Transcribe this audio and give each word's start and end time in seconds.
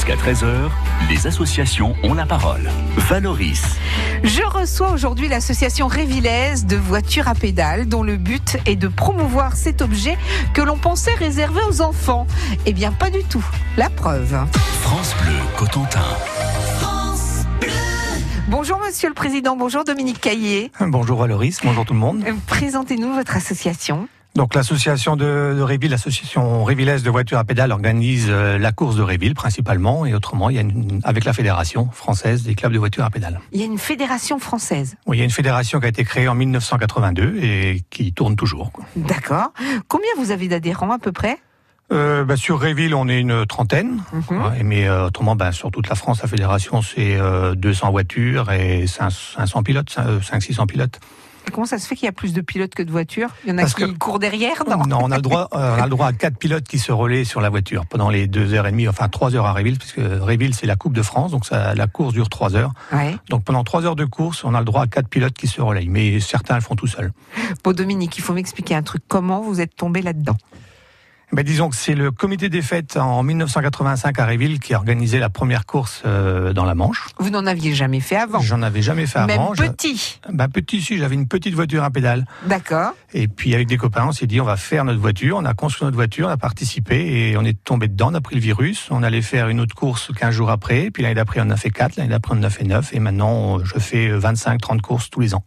Jusqu'à 0.00 0.16
13h, 0.16 0.70
les 1.10 1.26
associations 1.26 1.94
ont 2.02 2.14
la 2.14 2.24
parole. 2.24 2.70
Valoris. 2.96 3.76
Je 4.24 4.42
reçois 4.42 4.92
aujourd'hui 4.92 5.28
l'association 5.28 5.88
Révillaise 5.88 6.64
de 6.64 6.76
voitures 6.76 7.28
à 7.28 7.34
pédales 7.34 7.86
dont 7.86 8.02
le 8.02 8.16
but 8.16 8.56
est 8.64 8.76
de 8.76 8.88
promouvoir 8.88 9.56
cet 9.56 9.82
objet 9.82 10.16
que 10.54 10.62
l'on 10.62 10.78
pensait 10.78 11.12
réservé 11.12 11.60
aux 11.68 11.82
enfants. 11.82 12.26
Eh 12.64 12.72
bien, 12.72 12.92
pas 12.92 13.10
du 13.10 13.22
tout. 13.24 13.44
La 13.76 13.90
preuve. 13.90 14.38
France 14.80 15.14
Bleu 15.22 15.36
Cotentin. 15.58 16.00
Bonjour 18.48 18.80
Monsieur 18.80 19.10
le 19.10 19.14
Président, 19.14 19.54
bonjour 19.54 19.84
Dominique 19.84 20.22
Caillé. 20.22 20.72
Bonjour 20.80 21.20
Valoris, 21.20 21.58
bonjour 21.62 21.84
tout 21.84 21.92
le 21.92 22.00
monde. 22.00 22.24
Euh, 22.26 22.32
Présentez-nous 22.46 23.12
votre 23.12 23.36
association. 23.36 24.08
Donc 24.36 24.54
l'association 24.54 25.16
de, 25.16 25.54
de 25.56 25.62
Réville, 25.62 25.90
l'association 25.90 26.62
Révillaise 26.64 27.02
de 27.02 27.10
voitures 27.10 27.38
à 27.38 27.44
pédales 27.44 27.72
organise 27.72 28.26
euh, 28.28 28.58
la 28.58 28.70
course 28.70 28.94
de 28.96 29.02
Réville 29.02 29.34
principalement 29.34 30.06
et 30.06 30.14
autrement 30.14 30.50
il 30.50 30.56
y 30.56 30.58
a 30.58 30.62
une, 30.62 31.00
avec 31.02 31.24
la 31.24 31.32
fédération 31.32 31.90
française 31.92 32.44
des 32.44 32.54
clubs 32.54 32.72
de 32.72 32.78
voitures 32.78 33.04
à 33.04 33.10
pédales. 33.10 33.40
Il 33.52 33.60
y 33.60 33.62
a 33.62 33.66
une 33.66 33.78
fédération 33.78 34.38
française. 34.38 34.96
Oui, 35.06 35.16
il 35.16 35.20
y 35.20 35.22
a 35.22 35.24
une 35.24 35.30
fédération 35.32 35.80
qui 35.80 35.86
a 35.86 35.88
été 35.88 36.04
créée 36.04 36.28
en 36.28 36.36
1982 36.36 37.38
et 37.42 37.82
qui 37.90 38.12
tourne 38.12 38.36
toujours. 38.36 38.70
D'accord. 38.94 39.52
Combien 39.88 40.10
vous 40.16 40.30
avez 40.30 40.46
d'adhérents 40.48 40.92
à 40.92 40.98
peu 40.98 41.10
près? 41.12 41.38
Euh, 41.92 42.22
bah, 42.24 42.36
sur 42.36 42.60
Réville, 42.60 42.94
on 42.94 43.08
est 43.08 43.18
une 43.18 43.44
trentaine, 43.46 44.00
Mhm. 44.12 44.42
Ouais, 44.44 44.62
mais 44.62 44.88
euh, 44.88 45.06
autrement, 45.06 45.34
bah, 45.34 45.50
sur 45.50 45.72
toute 45.72 45.88
la 45.88 45.96
France, 45.96 46.22
la 46.22 46.28
fédération, 46.28 46.82
c'est 46.82 47.16
euh, 47.16 47.56
200 47.56 47.90
voitures 47.90 48.52
et 48.52 48.86
500 48.86 49.64
pilotes, 49.64 49.90
500-600 49.90 50.66
pilotes. 50.68 51.00
Et 51.46 51.50
Comment 51.50 51.66
ça 51.66 51.78
se 51.78 51.86
fait 51.86 51.96
qu'il 51.96 52.06
y 52.06 52.08
a 52.08 52.12
plus 52.12 52.32
de 52.32 52.40
pilotes 52.40 52.74
que 52.74 52.82
de 52.82 52.90
voitures? 52.90 53.30
Il 53.44 53.50
y 53.50 53.52
en 53.52 53.58
a 53.58 53.62
Parce 53.62 53.74
qui 53.74 53.82
que- 53.82 53.98
courent 53.98 54.18
derrière 54.18 54.62
Non? 54.68 54.82
Non, 54.86 54.98
on 55.02 55.10
a 55.10 55.16
le 55.16 55.22
droit, 55.22 55.48
euh, 55.54 55.76
on 55.78 55.80
a 55.80 55.84
le 55.84 55.90
droit 55.90 56.06
à 56.08 56.12
quatre 56.12 56.36
pilotes 56.36 56.64
qui 56.68 56.78
se 56.78 56.92
relaient 56.92 57.24
sur 57.24 57.40
la 57.40 57.48
voiture 57.48 57.86
pendant 57.86 58.10
les 58.10 58.26
deux 58.26 58.52
heures 58.54 58.66
et 58.66 58.70
demie, 58.70 58.86
enfin 58.88 59.08
trois 59.08 59.34
heures 59.34 59.46
à 59.46 59.52
Réville, 59.52 59.78
puisque 59.78 60.00
Réville 60.00 60.54
c'est 60.54 60.66
la 60.66 60.76
Coupe 60.76 60.92
de 60.92 61.02
France, 61.02 61.30
donc 61.30 61.46
ça, 61.46 61.74
la 61.74 61.86
course 61.86 62.12
dure 62.12 62.28
trois 62.28 62.54
heures. 62.56 62.72
Ouais. 62.92 63.16
Donc 63.28 63.44
pendant 63.44 63.64
trois 63.64 63.84
heures 63.86 63.96
de 63.96 64.04
course, 64.04 64.44
on 64.44 64.54
a 64.54 64.58
le 64.58 64.64
droit 64.64 64.82
à 64.82 64.86
quatre 64.86 65.08
pilotes 65.08 65.34
qui 65.34 65.46
se 65.46 65.60
relayent, 65.60 65.88
mais 65.88 66.20
certains 66.20 66.54
le 66.56 66.60
font 66.60 66.74
tout 66.76 66.86
seuls. 66.86 67.12
Bon 67.64 67.72
Dominique, 67.72 68.16
il 68.18 68.22
faut 68.22 68.32
m'expliquer 68.34 68.74
un 68.74 68.82
truc. 68.82 69.02
Comment 69.08 69.40
vous 69.40 69.60
êtes 69.60 69.74
tombé 69.76 70.02
là-dedans? 70.02 70.36
Disons 71.32 71.68
que 71.70 71.76
c'est 71.76 71.94
le 71.94 72.10
comité 72.10 72.48
des 72.48 72.60
fêtes 72.62 72.96
en 72.96 73.22
1985 73.22 74.18
à 74.18 74.24
Réville 74.24 74.58
qui 74.58 74.74
a 74.74 74.78
organisé 74.78 75.18
la 75.18 75.30
première 75.30 75.64
course 75.64 76.02
euh, 76.04 76.52
dans 76.52 76.64
la 76.64 76.74
Manche. 76.74 77.06
Vous 77.18 77.30
n'en 77.30 77.46
aviez 77.46 77.72
jamais 77.74 78.00
fait 78.00 78.16
avant. 78.16 78.40
J'en 78.40 78.62
avais 78.62 78.82
jamais 78.82 79.06
fait 79.06 79.24
Même 79.26 79.38
avant. 79.38 79.54
Je- 79.54 79.62
petit. 79.62 80.18
Bah, 80.32 80.48
petit, 80.48 80.80
si, 80.82 80.98
j'avais 80.98 81.14
une 81.14 81.28
petite 81.28 81.54
voiture 81.54 81.84
à 81.84 81.90
pédale. 81.90 82.26
D'accord. 82.46 82.92
Et 83.14 83.28
puis 83.28 83.54
avec 83.54 83.68
des 83.68 83.76
copains, 83.76 84.06
on 84.08 84.12
s'est 84.12 84.26
dit 84.26 84.40
on 84.40 84.44
va 84.44 84.56
faire 84.56 84.84
notre 84.84 85.00
voiture, 85.00 85.36
on 85.38 85.44
a 85.44 85.54
construit 85.54 85.84
notre 85.86 85.96
voiture, 85.96 86.28
on 86.28 86.30
a 86.30 86.36
participé 86.36 87.30
et 87.30 87.36
on 87.36 87.44
est 87.44 87.62
tombé 87.64 87.88
dedans, 87.88 88.10
on 88.10 88.14
a 88.14 88.20
pris 88.20 88.34
le 88.34 88.40
virus, 88.40 88.88
on 88.90 89.02
allait 89.02 89.22
faire 89.22 89.48
une 89.48 89.60
autre 89.60 89.74
course 89.74 90.10
15 90.16 90.34
jours 90.34 90.50
après, 90.50 90.90
puis 90.90 91.02
l'année 91.02 91.14
d'après 91.14 91.40
on 91.40 91.44
en 91.44 91.50
a 91.50 91.56
fait 91.56 91.70
4, 91.70 91.96
l'année 91.96 92.10
d'après 92.10 92.34
on 92.34 92.38
en 92.38 92.42
a 92.44 92.50
fait 92.50 92.64
9 92.64 92.92
et 92.94 93.00
maintenant 93.00 93.64
je 93.64 93.78
fais 93.78 94.08
25-30 94.16 94.80
courses 94.80 95.10
tous 95.10 95.20
les 95.20 95.34
ans. 95.34 95.44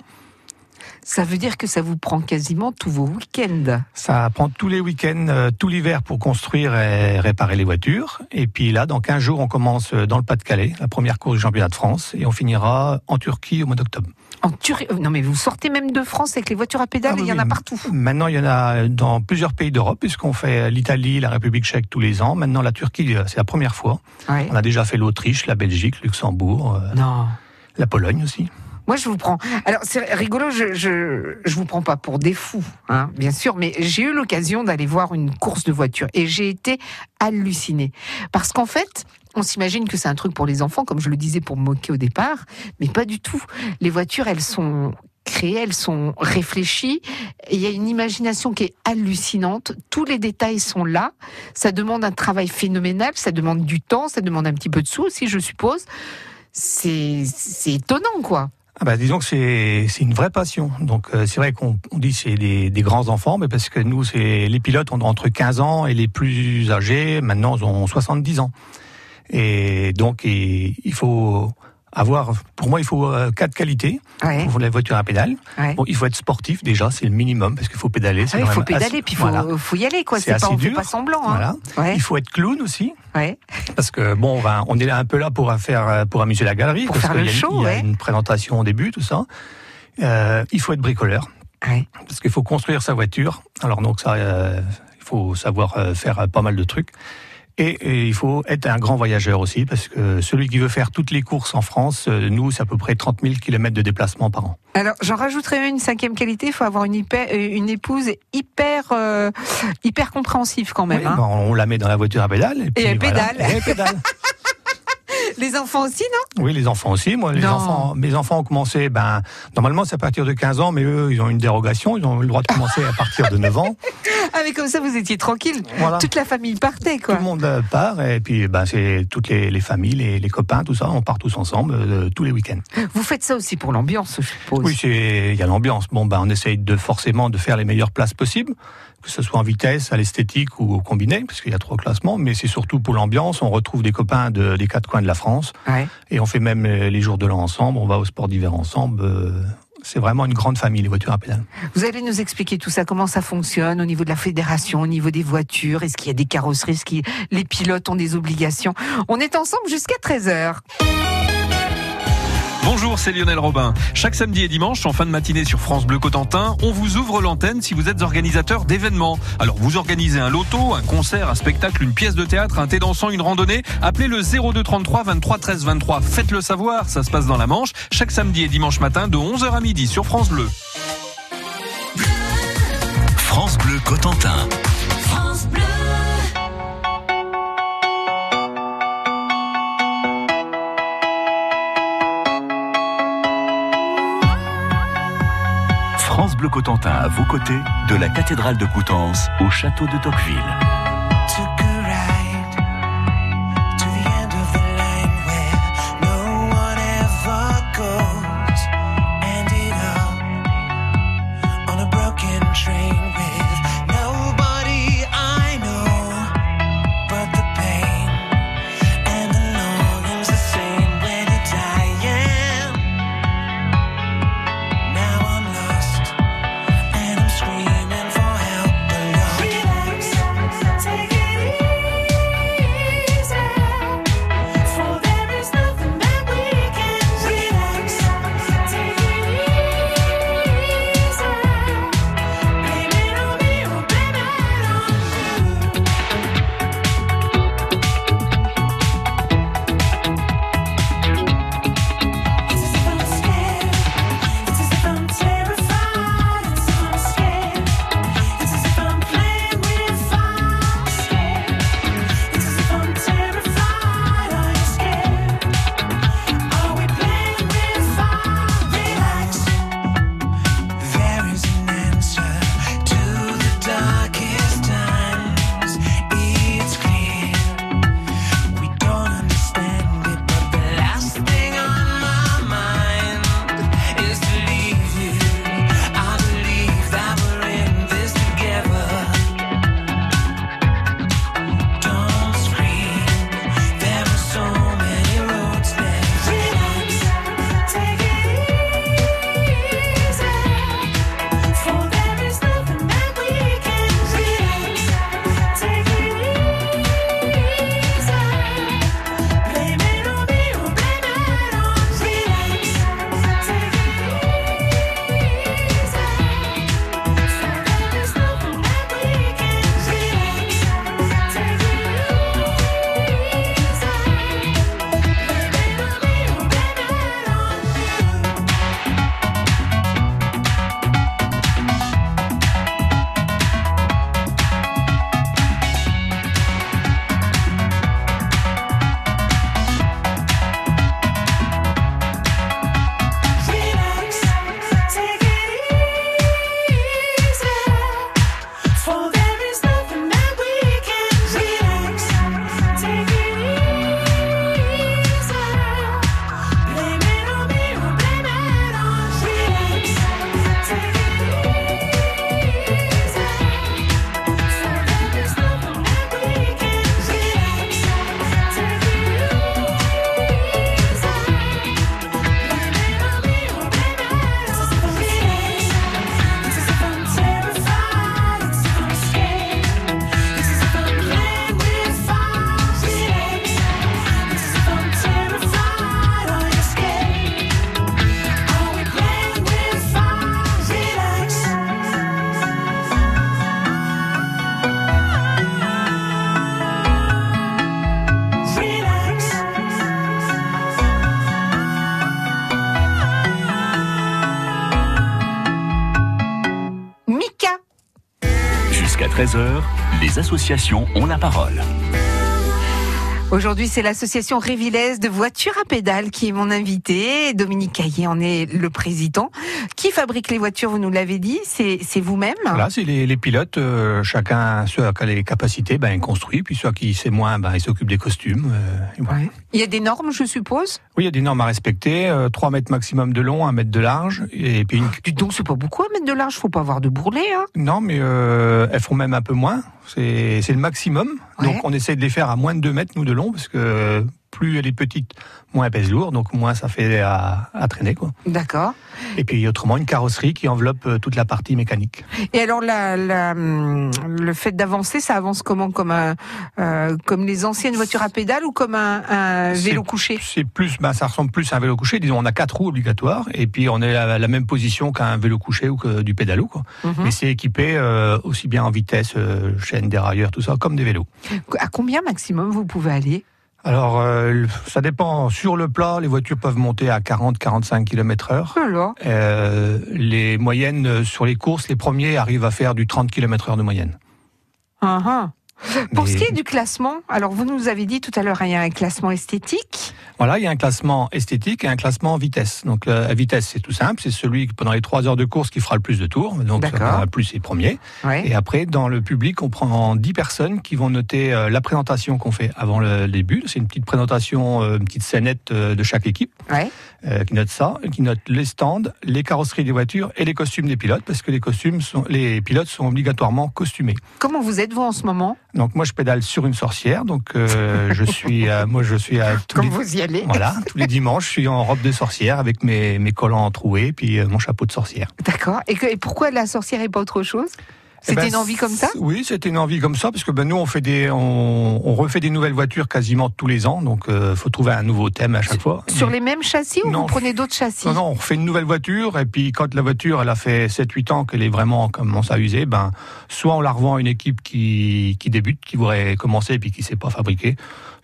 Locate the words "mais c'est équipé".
467.04-467.76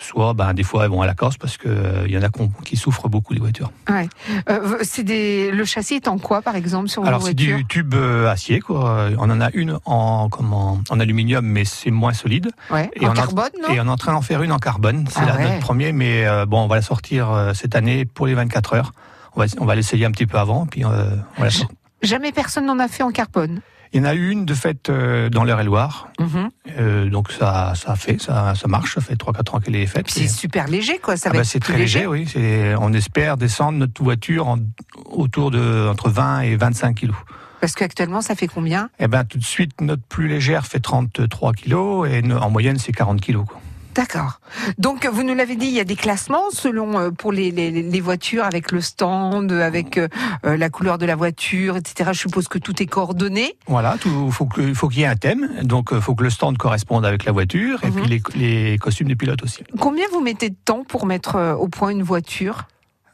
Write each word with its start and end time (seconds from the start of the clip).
soit 0.02 0.34
ben 0.34 0.54
des 0.54 0.64
fois 0.64 0.86
elles 0.86 0.90
vont 0.90 1.02
à 1.02 1.06
la 1.06 1.14
casse 1.14 1.38
parce 1.38 1.58
que 1.58 1.68
euh, 1.68 2.08
y 2.08 2.18
en 2.18 2.24
a 2.24 2.30
qui 2.66 2.76
souffrent 2.78 3.10
beaucoup 3.10 3.34
des 3.34 3.40
voitures. 3.40 3.72
Ouais. 3.90 4.08
Euh, 4.50 4.78
c'est 4.82 5.04
des... 5.04 5.52
Le 5.52 5.66
châssis 5.66 5.96
est 5.96 6.08
en 6.08 6.18
quoi, 6.18 6.42
par 6.42 6.56
exemple, 6.56 6.88
sur 6.88 7.06
Alors 7.06 7.22
c'est 7.22 7.34
du 7.34 7.66
tube 7.68 7.94
euh, 7.94 8.30
acier 8.32 8.60
quoi. 8.62 9.10
On 9.18 9.30
en 9.30 9.42
a 9.42 9.50
une 9.54 9.78
en 9.86 10.30
comment 10.30 10.80
en 10.90 11.00
aluminium 11.00 11.46
mais 11.46 11.66
c'est 11.66 11.92
moins 11.92 12.14
solide. 12.14 12.50
ouais. 12.72 12.90
et 12.96 13.06
En 13.06 13.10
on 13.10 13.12
a- 13.12 13.16
carbone, 13.16 13.50
non 13.62 13.74
Et 13.74 13.80
on 13.82 13.86
est 13.86 13.90
en 13.90 13.98
train 13.98 14.14
d'en 14.14 14.22
faire 14.22 14.42
une 14.42 14.52
en 14.52 14.58
carbone. 14.60 15.06
C'est 15.10 15.20
Ah 15.22 15.36
ouais. 15.36 15.44
notre 15.44 15.60
premier, 15.60 15.92
mais 15.92 16.26
euh, 16.26 16.46
bon, 16.46 16.62
on 16.64 16.68
va 16.68 16.78
la 16.78 16.82
sortir 16.82 17.52
cette 17.54 17.76
année 17.76 18.06
pour 18.06 18.26
les 18.26 18.34
24 18.34 18.74
heures. 18.74 18.92
On 19.36 19.42
va, 19.42 19.46
on 19.60 19.66
va 19.66 19.76
l'essayer 19.76 20.06
un 20.06 20.12
petit 20.12 20.26
peu 20.26 20.38
avant, 20.38 20.66
puis 20.66 20.86
on 20.86 20.90
la. 20.92 21.50
Jamais 22.02 22.32
personne 22.32 22.66
n'en 22.66 22.80
a 22.80 22.88
fait 22.88 23.04
en 23.04 23.12
carbone. 23.12 23.60
Il 23.94 24.00
y 24.00 24.02
en 24.02 24.06
a 24.06 24.14
eu 24.14 24.30
une 24.30 24.46
de 24.46 24.54
fait 24.54 24.90
euh, 24.90 25.30
dans 25.30 25.44
l'Eure-et-Loire, 25.44 26.10
Mhm. 26.20 26.50
euh, 26.78 27.10
donc 27.10 27.32
ça, 27.32 27.74
ça 27.76 27.96
fait, 27.96 28.22
ça, 28.22 28.54
ça 28.56 28.68
marche, 28.68 28.96
ça 28.96 29.02
fait 29.02 29.16
3-4 29.16 29.56
ans 29.56 29.60
qu'elle 29.60 29.76
est 29.76 29.88
faite. 29.88 30.06
C'est 30.10 30.28
super 30.28 30.68
léger, 30.68 31.00
quoi. 31.00 31.18
Ça 31.18 31.30
Ah 31.34 31.38
bah, 31.38 31.44
c'est 31.44 31.60
très 31.60 31.78
léger, 31.78 32.06
oui. 32.06 32.28
On 32.80 32.94
espère 32.94 33.36
descendre 33.38 33.80
notre 33.80 34.04
voiture 34.04 34.48
en, 34.48 34.60
autour 35.06 35.50
de 35.52 35.88
entre 35.90 36.10
20 36.10 36.42
et 36.42 36.56
25 36.56 36.94
kilos. 36.96 37.16
Parce 37.62 37.74
qu'actuellement, 37.74 38.22
ça 38.22 38.36
fait 38.36 38.48
combien? 38.48 38.90
Eh 39.00 39.08
ben 39.08 39.26
tout 39.26 39.38
de 39.38 39.44
suite, 39.44 39.82
notre 39.82 40.04
plus 40.04 40.28
légère 40.30 40.66
fait 40.66 40.80
33 40.80 41.52
kilos 41.54 42.08
et 42.10 42.22
en 42.32 42.50
moyenne 42.50 42.78
c'est 42.78 42.94
40 42.94 43.20
kilos. 43.20 43.46
Quoi. 43.48 43.60
D'accord. 43.96 44.40
Donc, 44.78 45.06
vous 45.12 45.24
nous 45.24 45.34
l'avez 45.36 45.56
dit, 45.56 45.66
il 45.68 45.74
y 45.74 45.80
a 45.80 45.84
des 45.84 45.96
classements 45.96 46.52
selon 46.52 46.98
euh, 47.00 47.10
pour 47.12 47.32
les, 47.32 47.52
les, 47.52 47.72
les 47.72 48.02
voitures 48.02 48.46
avec 48.46 48.72
le 48.72 48.82
stand, 48.82 49.52
avec 49.52 49.98
euh, 49.98 50.08
euh, 50.46 50.58
la 50.58 50.70
couleur 50.70 50.98
de 50.98 51.06
la 51.06 51.16
voiture, 51.16 51.76
etc. 51.76 52.12
Je 52.14 52.20
suppose 52.20 52.48
que 52.48 52.60
tout 52.60 52.82
est 52.82 52.86
coordonné. 52.86 53.56
Voilà, 53.68 53.98
tout, 54.00 54.32
faut 54.32 54.46
que, 54.46 54.74
faut 54.74 54.88
qu'il 54.90 55.00
y 55.00 55.04
ait 55.04 55.08
un 55.08 55.16
thème, 55.16 55.50
donc 55.64 55.90
il 55.92 56.02
faut 56.02 56.16
que 56.16 56.24
le 56.24 56.30
stand 56.30 56.58
corresponde 56.58 57.06
avec 57.06 57.26
la 57.26 57.32
voiture 57.32 57.84
et 57.84 57.88
Mhm. 57.90 57.94
puis 57.96 58.22
les, 58.36 58.70
les 58.72 58.78
costumes 58.78 59.08
des 59.08 59.16
pilotes 59.16 59.44
aussi. 59.44 59.64
Combien 59.80 60.06
vous 60.12 60.22
mettez 60.22 60.50
de 60.50 60.56
temps 60.64 60.84
pour 60.88 61.06
mettre 61.06 61.36
euh, 61.36 61.56
au 61.56 61.68
point 61.68 61.90
une 61.90 62.04
voiture? 62.04 62.66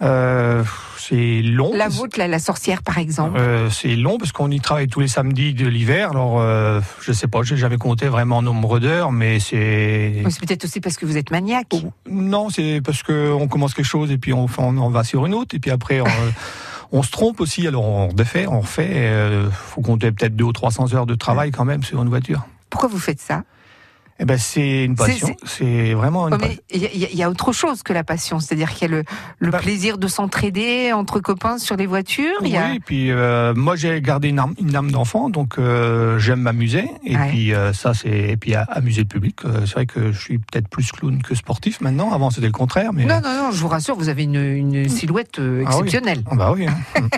Euh, 0.01 0.63
c'est 0.97 1.41
long. 1.41 1.71
La 1.75 1.87
vôtre, 1.87 2.19
la 2.19 2.39
sorcière, 2.39 2.83
par 2.83 2.97
exemple. 2.97 3.37
Euh, 3.39 3.69
c'est 3.69 3.95
long 3.95 4.17
parce 4.17 4.31
qu'on 4.31 4.51
y 4.51 4.59
travaille 4.59 4.87
tous 4.87 4.99
les 4.99 5.07
samedis 5.07 5.53
de 5.53 5.67
l'hiver. 5.67 6.11
Alors, 6.11 6.41
euh, 6.41 6.81
je 7.01 7.11
sais 7.11 7.27
pas, 7.27 7.43
j'ai 7.43 7.57
jamais 7.57 7.77
compté 7.77 8.07
vraiment 8.07 8.41
nombre 8.41 8.79
d'heures, 8.79 9.11
mais 9.11 9.39
c'est 9.39 10.23
C'est 10.29 10.39
peut-être 10.45 10.65
aussi 10.65 10.81
parce 10.81 10.97
que 10.97 11.05
vous 11.05 11.17
êtes 11.17 11.31
maniaque. 11.31 11.73
non, 12.09 12.49
c'est 12.49 12.81
parce 12.83 13.03
que 13.03 13.31
on 13.31 13.47
commence 13.47 13.73
quelque 13.73 13.85
chose 13.85 14.11
et 14.11 14.17
puis 14.17 14.33
on, 14.33 14.47
on 14.57 14.77
en 14.77 14.89
va 14.89 15.03
sur 15.03 15.25
une 15.25 15.33
autre 15.33 15.55
et 15.55 15.59
puis 15.59 15.71
après 15.71 16.01
on, 16.01 16.05
on 16.91 17.03
se 17.03 17.11
trompe 17.11 17.39
aussi. 17.39 17.67
Alors 17.67 17.83
on 17.85 18.07
défait, 18.13 18.47
on 18.47 18.61
refait. 18.61 18.89
Euh, 18.93 19.49
faut 19.51 19.81
compter 19.81 20.11
peut-être 20.11 20.35
deux 20.35 20.45
ou 20.45 20.53
300 20.53 20.93
heures 20.93 21.05
de 21.05 21.15
travail 21.15 21.51
quand 21.51 21.65
même 21.65 21.83
sur 21.83 22.01
une 22.01 22.09
voiture. 22.09 22.45
Pourquoi 22.69 22.89
vous 22.89 22.99
faites 22.99 23.21
ça? 23.21 23.43
Eh 24.17 24.23
ben 24.23 24.37
c'est 24.37 24.85
une 24.85 24.95
passion. 24.95 25.35
C'est 25.43 25.93
vraiment 25.93 26.29
une 26.29 26.37
passion. 26.37 26.55
il 26.73 26.81
y, 26.83 27.05
a- 27.05 27.11
y 27.11 27.25
autre 27.25 27.51
chose 27.51 27.83
que 27.83 27.91
la 27.91 28.05
passion, 28.05 28.39
c'est-à-dire 28.39 28.71
qu'il 28.73 28.83
y 28.89 28.93
a 28.93 28.97
le, 28.99 29.03
le 29.39 29.51
Bah- 29.51 29.57
plaisir 29.59 29.97
de 29.97 30.07
s'entraider 30.07 30.93
entre 30.93 31.19
copains 31.19 31.57
sur 31.57 31.75
les 31.75 31.85
voitures. 31.85 32.37
il 32.41 32.47
y 32.47 32.55
a- 32.57 32.69
Oui, 32.71 32.79
puis 32.79 33.11
euh, 33.11 33.53
moi 33.53 33.75
j'ai 33.75 34.01
gardé 34.01 34.29
une 34.29 34.39
âme, 34.39 34.91
d'enfant, 34.91 35.29
donc 35.29 35.59
euh, 35.59 36.17
j'aime 36.17 36.39
m'amuser. 36.39 36.85
Et 37.03 37.17
Ouais. 37.17 37.27
puis 37.27 37.53
euh, 37.53 37.73
ça 37.73 37.93
c'est 37.93 38.09
et 38.29 38.37
puis 38.37 38.55
amuser 38.55 39.01
le 39.01 39.07
public. 39.07 39.39
C'est 39.65 39.73
vrai 39.73 39.85
que 39.85 40.13
je 40.13 40.19
suis 40.19 40.37
peut-être 40.37 40.69
plus 40.69 40.91
clown 40.93 41.21
que 41.21 41.35
sportif 41.35 41.81
maintenant. 41.81 42.13
Avant 42.13 42.29
c'était 42.29 42.47
le 42.47 42.53
contraire, 42.53 42.93
mais 42.93 43.03
Non, 43.03 43.19
non, 43.21 43.33
non, 43.35 43.51
je 43.51 43.59
vous 43.59 43.67
rassure, 43.67 43.95
vous 43.97 44.07
avez 44.07 44.23
une, 44.23 44.35
une 44.35 44.87
silhouette 44.87 45.39
Ah 45.39 45.41
oui. 45.41 45.61
exceptionnelle. 45.63 46.23
Ah 46.31 46.35
bah 46.35 46.53
oui. 46.55 46.67
hein. 46.67 46.75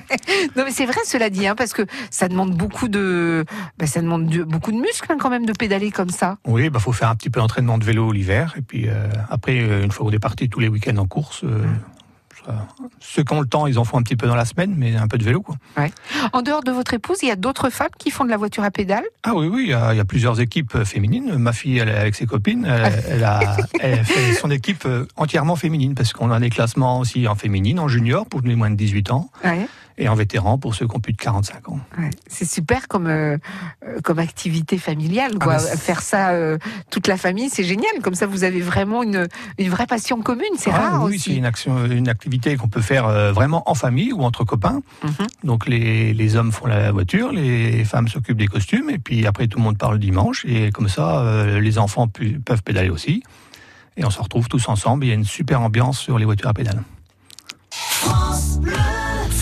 Non, 0.56 0.63
mais 0.66 0.72
c'est 0.72 0.86
vrai, 0.86 1.00
cela 1.06 1.30
dit, 1.30 1.46
hein, 1.48 1.56
parce 1.56 1.74
que 1.74 1.84
ça 2.10 2.27
demande 2.27 2.51
beaucoup 2.56 2.88
de, 2.88 3.46
bah, 3.77 3.86
ça 3.88 4.01
demande 4.01 4.27
de- 4.27 4.44
beaucoup 4.44 4.72
de 4.72 4.77
muscles 4.77 5.12
hein, 5.12 5.18
quand 5.20 5.30
même 5.30 5.46
de 5.46 5.54
pédaler 5.54 5.92
comme 5.92 6.10
ça. 6.10 6.38
oui, 6.48 6.70
bah 6.70 6.80
faut 6.88 6.94
faire 6.94 7.10
un 7.10 7.15
petit 7.15 7.29
peu 7.29 7.41
d'entraînement 7.41 7.77
de 7.77 7.84
vélo 7.84 8.13
l'hiver 8.13 8.53
et 8.58 8.62
puis 8.62 8.88
euh, 8.88 9.08
après 9.29 9.60
euh, 9.60 9.84
une 9.84 9.91
fois 9.91 10.06
qu'on 10.06 10.12
est 10.13 10.20
parti 10.20 10.48
tous 10.48 10.62
les 10.62 10.70
week-ends 10.70 10.96
en 10.98 11.06
course. 11.06 11.41
euh, 11.44 11.65
ça- 12.46 12.65
ceux 13.01 13.24
qui 13.25 13.34
ont 13.34 13.41
le 13.41 13.48
temps, 13.48 13.67
ils 13.67 13.77
en 13.77 13.84
font 13.84 13.98
un 13.98 14.03
petit 14.03 14.15
peu 14.15 14.25
dans 14.25 14.36
la 14.38 14.46
semaine, 14.46 14.74
mais 14.77 14.96
un 14.96 15.08
peu 15.10 15.17
de 15.17 15.24
vélo 15.25 15.41
quoi. 15.41 15.56
En 16.32 16.41
dehors 16.41 16.63
de 16.63 16.72
votre 16.72 16.94
épouse, 16.94 17.17
il 17.24 17.27
y 17.27 17.32
a 17.32 17.36
d'autres 17.36 17.70
femmes 17.70 17.89
qui 18.00 18.10
font 18.10 18.24
de 18.24 18.29
la 18.29 18.38
voiture 18.38 18.63
à 18.63 18.72
pédale? 18.72 19.03
Ah 19.24 19.34
oui, 19.36 19.48
oui, 19.51 19.63
il 19.65 19.70
y 19.72 19.74
a, 19.74 19.94
il 19.94 19.98
y 19.98 20.00
a 20.00 20.06
plusieurs 20.06 20.39
équipes 20.39 20.75
euh, 20.75 20.86
féminines. 20.86 21.36
Ma 21.38 21.51
fille, 21.51 21.77
elle 21.77 21.89
est 21.89 21.98
avec 21.98 22.15
ses 22.15 22.25
copines, 22.25 22.65
elle, 22.65 23.03
elle 23.10 23.24
a, 23.25 23.58
elle 23.82 24.06
fait 24.06 24.32
son 24.34 24.50
équipe 24.50 24.88
entièrement 25.17 25.58
féminine 25.58 25.94
parce 25.94 26.13
qu'on 26.13 26.32
a 26.32 26.39
des 26.39 26.50
classements 26.50 27.00
aussi 27.00 27.27
en 27.27 27.36
féminine, 27.36 27.79
en 27.82 27.89
junior 27.89 28.25
pour 28.27 28.39
les 28.41 28.56
moins 28.56 28.70
de 28.70 28.75
18 28.75 29.12
ans 29.12 29.29
Ouais. 29.44 29.67
Et 29.98 30.08
en 30.10 30.16
vétéran 30.16 30.58
pour 30.58 30.75
ceux 30.75 30.88
qui 30.88 30.96
ont 30.96 31.00
plus 31.00 31.13
de 31.13 31.18
45 31.18 31.70
ans. 31.70 31.80
Ouais. 31.98 32.10
C'est 32.27 32.46
super 32.50 32.88
comme 32.88 33.08
euh, 33.08 33.38
euh, 33.86 34.00
comme 34.04 34.20
activité 34.20 34.77
familiale, 34.77 35.32
Ah 35.36 35.44
quoi. 35.44 35.54
bah, 35.56 35.60
Faire 35.60 36.01
ça 36.01 36.30
euh, 36.32 36.58
toute 36.92 37.08
la 37.08 37.18
famille, 37.18 37.50
c'est 37.50 37.63
génial. 37.63 37.92
Comme 38.04 38.16
ça, 38.16 38.27
vous 38.27 38.44
avez 38.44 38.62
vraiment 38.62 39.04
une 39.04 39.27
une 39.58 39.70
vraie 39.70 39.88
passion 39.88 40.22
commune. 40.22 40.46
C'est 40.58 40.72
Ah 40.72 40.77
rare 40.92 41.04
oui, 41.04 41.20
c'est 41.20 41.32
aussi. 41.32 41.38
une 41.38 41.46
action, 41.46 41.86
une 41.86 42.10
activité 42.10 42.56
qu'on 42.58 42.68
peut 42.68 42.82
faire 42.82 43.06
euh, 43.08 43.32
vraiment 43.32 43.70
en 43.70 43.74
famille 43.75 44.13
ou 44.13 44.22
entre 44.24 44.44
copains. 44.44 44.82
Mhm. 45.04 45.27
Donc 45.44 45.68
les, 45.68 46.13
les 46.13 46.36
hommes 46.36 46.51
font 46.51 46.68
la 46.68 46.92
voiture, 46.92 47.32
les 47.32 47.84
femmes 47.86 48.08
s'occupent 48.08 48.38
des 48.38 48.48
costumes, 48.48 48.89
et 48.89 49.00
puis 49.00 49.25
après 49.25 49.48
tout 49.48 49.58
le 49.58 49.63
monde 49.63 49.77
parle 49.77 49.98
dimanche, 50.00 50.46
et 50.48 50.72
comme 50.72 50.89
ça, 50.89 51.20
euh, 51.22 51.60
les 51.60 51.77
enfants 51.80 52.08
pu- 52.08 52.39
peuvent 52.39 52.63
pédaler 52.63 52.89
aussi. 52.89 53.24
Et 53.98 54.06
on 54.06 54.10
se 54.12 54.22
retrouve 54.22 54.48
tous 54.48 54.70
ensemble, 54.70 55.06
il 55.06 55.08
y 55.08 55.12
a 55.12 55.16
une 55.16 55.25
super 55.25 55.62
ambiance 55.62 55.98
sur 56.00 56.20
les 56.20 56.25
voitures 56.25 56.50
à 56.50 56.54
pédales. 56.54 56.84
France 57.72 58.60
Bleu 58.60 58.74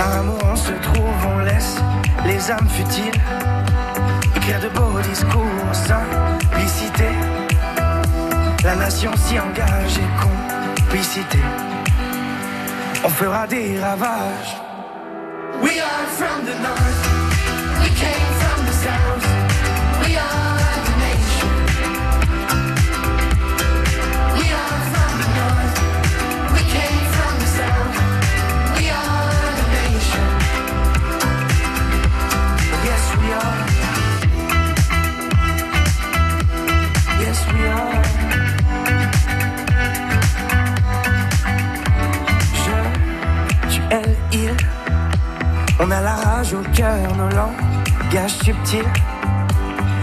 Par 0.00 0.16
amour 0.16 0.40
on 0.50 0.56
se 0.56 0.72
trouve, 0.72 1.26
on 1.28 1.40
laisse 1.40 1.76
les 2.24 2.50
âmes 2.50 2.70
futiles 2.70 3.20
écrire 4.34 4.58
de 4.60 4.68
beaux 4.70 4.98
discours, 5.02 5.74
simplicité. 5.74 7.04
La 8.64 8.76
nation 8.76 9.10
s'y 9.14 9.38
engage 9.38 9.98
et 9.98 10.78
complicité. 10.78 11.38
On 13.04 13.10
fera 13.10 13.46
des 13.46 13.78
ravages. 13.78 14.56
We 15.62 15.78
are 15.80 16.06
from 16.16 16.46
the 16.46 16.56
north. 16.62 17.02
We 17.82 17.90
came 18.00 18.29
langages 48.10 48.38
subtils 48.42 48.92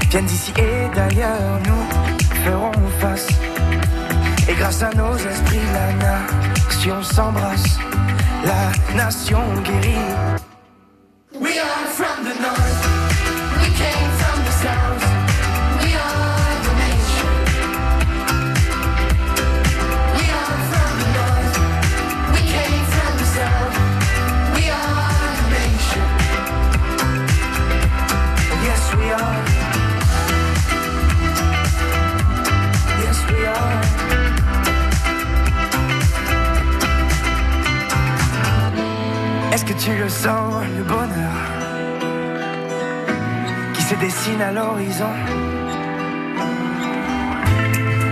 viennent 0.10 0.26
d'ici 0.26 0.54
et 0.58 0.96
d'ailleurs. 0.96 1.60
Nous 1.66 2.44
ferons 2.44 2.72
face. 3.00 3.28
Et 4.48 4.54
grâce 4.54 4.82
à 4.82 4.92
nos 4.92 5.16
esprits, 5.16 5.60
la 5.74 5.94
nation 5.94 7.04
s'embrasse. 7.04 7.80
La 8.46 8.96
nation 8.96 9.40
guérit. 9.64 10.37